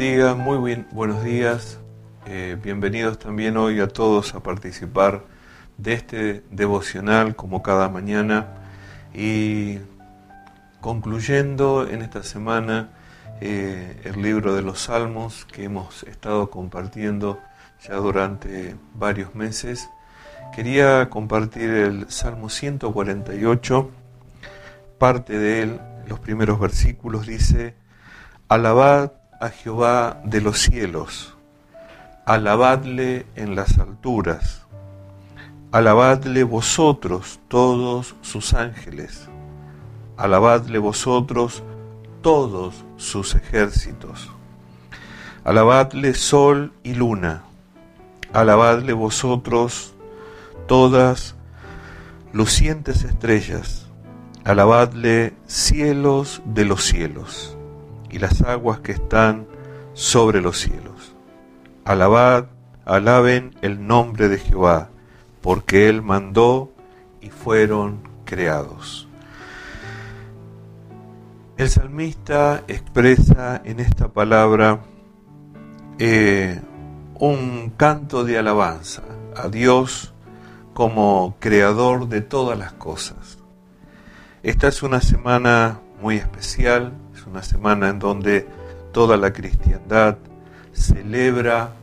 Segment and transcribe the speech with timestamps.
[0.00, 1.78] muy bien, buenos días.
[2.24, 5.24] Eh, bienvenidos también hoy a todos a participar
[5.76, 8.46] de este devocional como cada mañana
[9.12, 9.76] y
[10.80, 12.88] concluyendo en esta semana
[13.42, 17.38] eh, el libro de los Salmos que hemos estado compartiendo
[17.86, 19.90] ya durante varios meses.
[20.56, 23.90] Quería compartir el Salmo 148,
[24.96, 27.74] parte de él, los primeros versículos, dice,
[28.48, 31.34] Alabad a Jehová de los cielos,
[32.26, 34.66] alabadle en las alturas,
[35.72, 39.30] alabadle vosotros todos sus ángeles,
[40.18, 41.62] alabadle vosotros
[42.20, 44.30] todos sus ejércitos,
[45.42, 47.42] alabadle sol y luna,
[48.34, 49.94] alabadle vosotros
[50.66, 51.34] todas
[52.34, 53.86] lucientes estrellas,
[54.44, 57.56] alabadle cielos de los cielos
[58.10, 59.46] y las aguas que están
[59.94, 61.14] sobre los cielos.
[61.84, 62.46] Alabad,
[62.84, 64.90] alaben el nombre de Jehová,
[65.40, 66.72] porque Él mandó
[67.20, 69.08] y fueron creados.
[71.56, 74.80] El salmista expresa en esta palabra
[75.98, 76.58] eh,
[77.18, 79.02] un canto de alabanza
[79.36, 80.14] a Dios
[80.72, 83.38] como creador de todas las cosas.
[84.42, 88.46] Esta es una semana muy especial, es una semana en donde
[88.92, 90.16] toda la cristiandad
[90.72, 91.74] celebra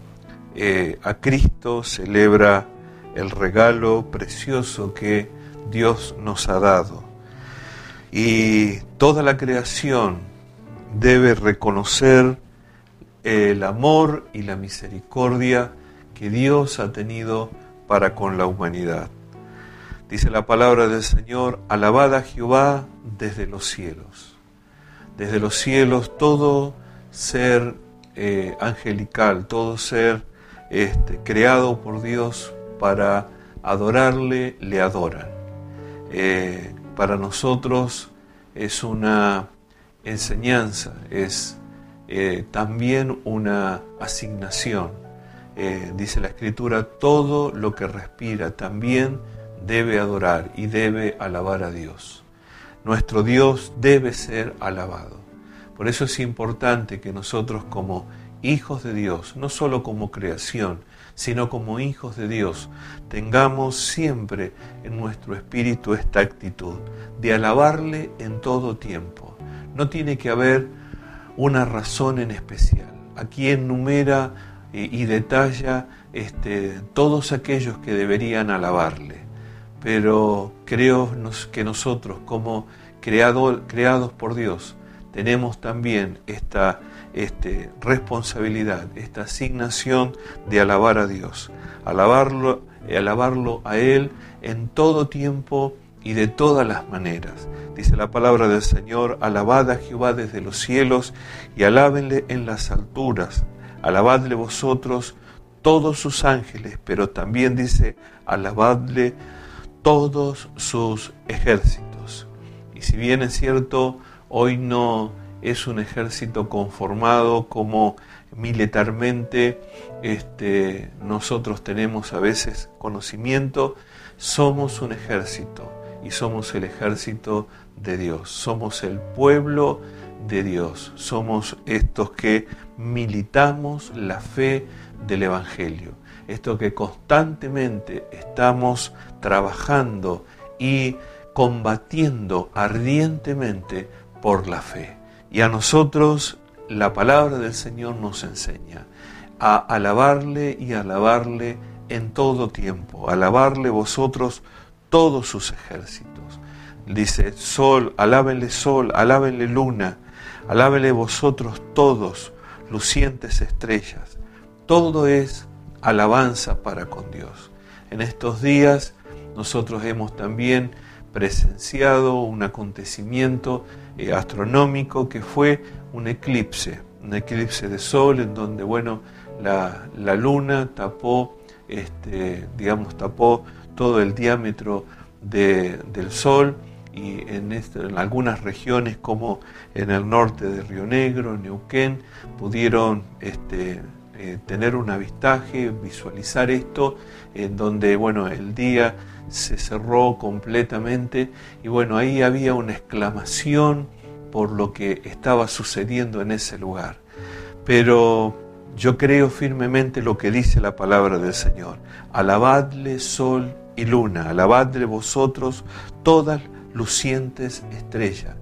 [0.56, 2.66] eh, a Cristo, celebra
[3.14, 5.30] el regalo precioso que
[5.70, 7.04] Dios nos ha dado.
[8.12, 10.22] Y toda la creación
[11.00, 12.40] debe reconocer
[13.24, 15.72] el amor y la misericordia
[16.16, 17.52] que Dios ha tenido
[17.88, 19.10] para con la humanidad.
[20.10, 22.88] Dice la palabra del Señor, alabad a Jehová
[23.20, 24.37] desde los cielos
[25.18, 26.74] desde los cielos todo
[27.12, 27.76] ser
[28.16, 30.24] eh, angelical, todo ser
[30.70, 33.30] este, creado por Dios para
[33.64, 35.28] adorarle, le adoran.
[36.12, 38.12] Eh, para nosotros
[38.56, 39.50] es una
[40.04, 41.58] enseñanza, es
[42.08, 44.92] eh, también una asignación.
[45.96, 49.20] dice la escritura, todo lo que respira también
[49.66, 52.24] debe adorar y debe alabar a Dios.
[52.84, 55.20] Nuestro Dios debe ser alabado.
[55.76, 58.08] Por eso es importante que nosotros como
[58.42, 60.80] hijos de Dios, no solo como creación,
[61.14, 62.70] sino como hijos de Dios,
[63.10, 66.78] tengamos siempre en nuestro espíritu esta actitud
[67.20, 69.38] de alabarle en todo tiempo.
[69.76, 70.68] No tiene que haber
[71.36, 72.94] una razón en especial.
[73.16, 74.34] Aquí enumera
[74.74, 79.27] y detalla este, todos aquellos que deberían alabarle
[79.82, 81.12] pero creo
[81.52, 82.68] que nosotros como
[83.00, 84.76] creados por Dios
[85.12, 86.80] tenemos también esta
[87.14, 90.16] este, responsabilidad, esta asignación
[90.50, 91.52] de alabar a Dios,
[91.86, 92.62] alabarlo,
[92.96, 94.12] alabarlo a Él
[94.42, 95.74] en todo tiempo
[96.04, 97.48] y de todas las maneras.
[97.76, 101.14] Dice la palabra del Señor, alabad a Jehová desde los cielos
[101.56, 103.46] y alábenle en las alturas,
[103.82, 105.16] alabadle vosotros
[105.62, 107.96] todos sus ángeles, pero también dice,
[108.26, 109.16] alabadle
[109.88, 112.28] todos sus ejércitos.
[112.76, 117.96] Y si bien es cierto, hoy no es un ejército conformado como
[118.36, 119.62] militarmente
[120.04, 123.76] este, nosotros tenemos a veces conocimiento,
[124.18, 125.72] somos un ejército
[126.04, 129.80] y somos el ejército de Dios, somos el pueblo
[130.28, 132.46] de Dios, somos estos que
[132.78, 134.68] militamos la fe
[135.06, 135.94] del Evangelio
[136.28, 140.26] esto que constantemente estamos trabajando
[140.60, 140.98] y
[141.34, 143.90] combatiendo ardientemente
[144.22, 144.98] por la fe.
[145.32, 146.38] Y a nosotros
[146.70, 148.86] la palabra del Señor nos enseña
[149.40, 151.58] a alabarle y alabarle
[151.90, 154.44] en todo tiempo, alabarle vosotros
[154.90, 156.40] todos sus ejércitos.
[156.86, 159.98] Dice, sol, alábenle sol, alábenle luna,
[160.48, 162.34] alábenle vosotros todos,
[162.70, 164.17] lucientes estrellas.
[164.68, 165.48] Todo es
[165.82, 167.52] alabanza para con Dios.
[167.90, 168.94] En estos días
[169.34, 170.72] nosotros hemos también
[171.14, 173.64] presenciado un acontecimiento
[173.98, 179.04] eh, astronómico que fue un eclipse, un eclipse de sol en donde, bueno,
[179.42, 181.38] la, luna tapó,
[181.70, 184.84] este, digamos, tapó todo el diámetro
[185.22, 186.58] del sol
[186.94, 189.40] y en, en, algunas regiones como
[189.74, 192.00] en el norte de Río Negro, Neuquén,
[192.38, 193.82] pudieron este,
[194.18, 196.98] eh, tener un avistaje, visualizar esto,
[197.34, 198.96] en donde, bueno, el día
[199.30, 201.32] se cerró completamente
[201.64, 203.88] y bueno, ahí había una exclamación
[204.32, 206.98] por lo que estaba sucediendo en ese lugar.
[207.66, 208.48] pero
[208.78, 211.80] yo creo firmemente lo que dice la palabra del Señor.
[212.14, 215.66] Alabadle sol y luna, alabadle vosotros
[216.04, 216.42] todas
[216.74, 218.36] lucientes estrellas.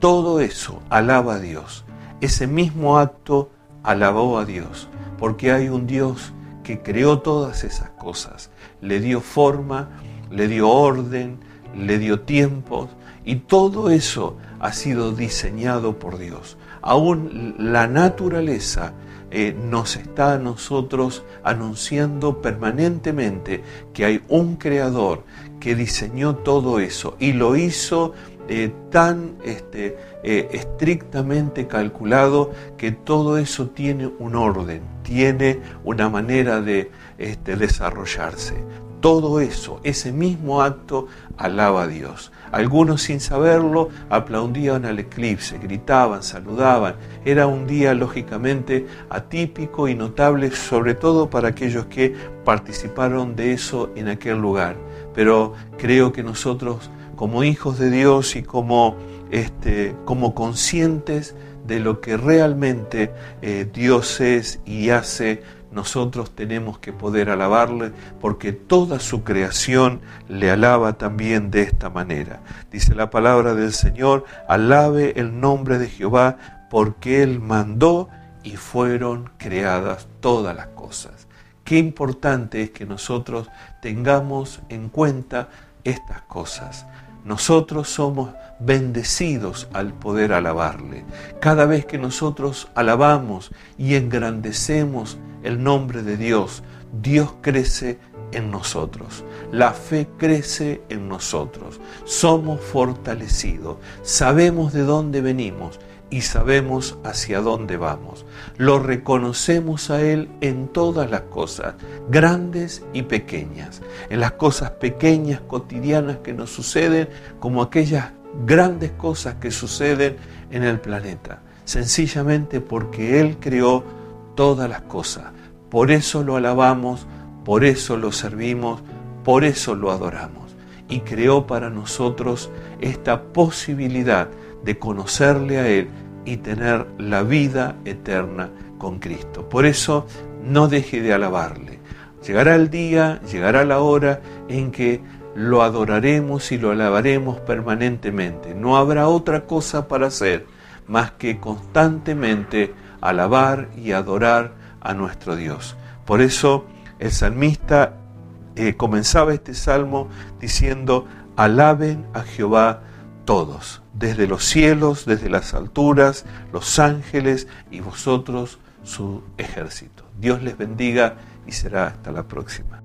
[0.00, 1.84] Todo eso alaba a Dios.
[2.22, 3.50] Ese mismo acto
[3.84, 4.88] alabó a Dios,
[5.18, 6.32] porque hay un Dios
[6.64, 8.50] que creó todas esas cosas,
[8.80, 9.90] le dio forma,
[10.30, 11.38] le dio orden,
[11.76, 12.88] le dio tiempos,
[13.24, 16.56] y todo eso ha sido diseñado por Dios.
[16.82, 18.94] Aún la naturaleza
[19.30, 25.24] eh, nos está a nosotros anunciando permanentemente que hay un creador
[25.60, 28.12] que diseñó todo eso y lo hizo
[28.48, 36.60] eh, tan este, eh, estrictamente calculado que todo eso tiene un orden, tiene una manera
[36.60, 38.54] de este, desarrollarse.
[39.00, 42.32] Todo eso, ese mismo acto, alaba a Dios.
[42.52, 46.94] Algunos sin saberlo aplaudían al eclipse, gritaban, saludaban.
[47.24, 52.14] Era un día lógicamente atípico y notable, sobre todo para aquellos que
[52.44, 54.76] participaron de eso en aquel lugar.
[55.14, 58.96] Pero creo que nosotros como hijos de Dios y como,
[59.30, 61.34] este, como conscientes
[61.66, 63.12] de lo que realmente
[63.42, 70.50] eh, Dios es y hace, nosotros tenemos que poder alabarle porque toda su creación le
[70.50, 72.40] alaba también de esta manera.
[72.70, 76.36] Dice la palabra del Señor, alabe el nombre de Jehová
[76.70, 78.08] porque Él mandó
[78.44, 81.26] y fueron creadas todas las cosas.
[81.64, 83.48] Qué importante es que nosotros
[83.80, 85.48] tengamos en cuenta
[85.84, 86.86] estas cosas.
[87.24, 91.04] Nosotros somos bendecidos al poder alabarle.
[91.40, 96.62] Cada vez que nosotros alabamos y engrandecemos el nombre de Dios,
[97.00, 97.98] Dios crece
[98.32, 99.24] en nosotros.
[99.52, 101.80] La fe crece en nosotros.
[102.04, 103.76] Somos fortalecidos.
[104.02, 105.80] Sabemos de dónde venimos
[106.10, 108.24] y sabemos hacia dónde vamos.
[108.56, 111.74] Lo reconocemos a Él en todas las cosas,
[112.08, 117.08] grandes y pequeñas, en las cosas pequeñas, cotidianas que nos suceden,
[117.40, 118.12] como aquellas
[118.46, 120.16] grandes cosas que suceden
[120.50, 123.84] en el planeta, sencillamente porque Él creó
[124.34, 125.26] todas las cosas.
[125.70, 127.06] Por eso lo alabamos,
[127.44, 128.82] por eso lo servimos,
[129.24, 130.54] por eso lo adoramos.
[130.88, 134.28] Y creó para nosotros esta posibilidad
[134.64, 135.88] de conocerle a Él
[136.24, 139.48] y tener la vida eterna con Cristo.
[139.48, 140.06] Por eso
[140.42, 141.80] no deje de alabarle.
[142.26, 145.02] Llegará el día, llegará la hora en que
[145.34, 148.54] lo adoraremos y lo alabaremos permanentemente.
[148.54, 150.46] No habrá otra cosa para hacer
[150.86, 155.76] más que constantemente alabar y adorar a nuestro Dios.
[156.04, 156.66] Por eso
[156.98, 157.96] el salmista
[158.56, 160.08] eh, comenzaba este salmo
[160.40, 161.06] diciendo,
[161.36, 162.82] alaben a Jehová
[163.24, 170.04] todos, desde los cielos, desde las alturas, los ángeles y vosotros su ejército.
[170.18, 171.16] Dios les bendiga
[171.46, 172.82] y será hasta la próxima.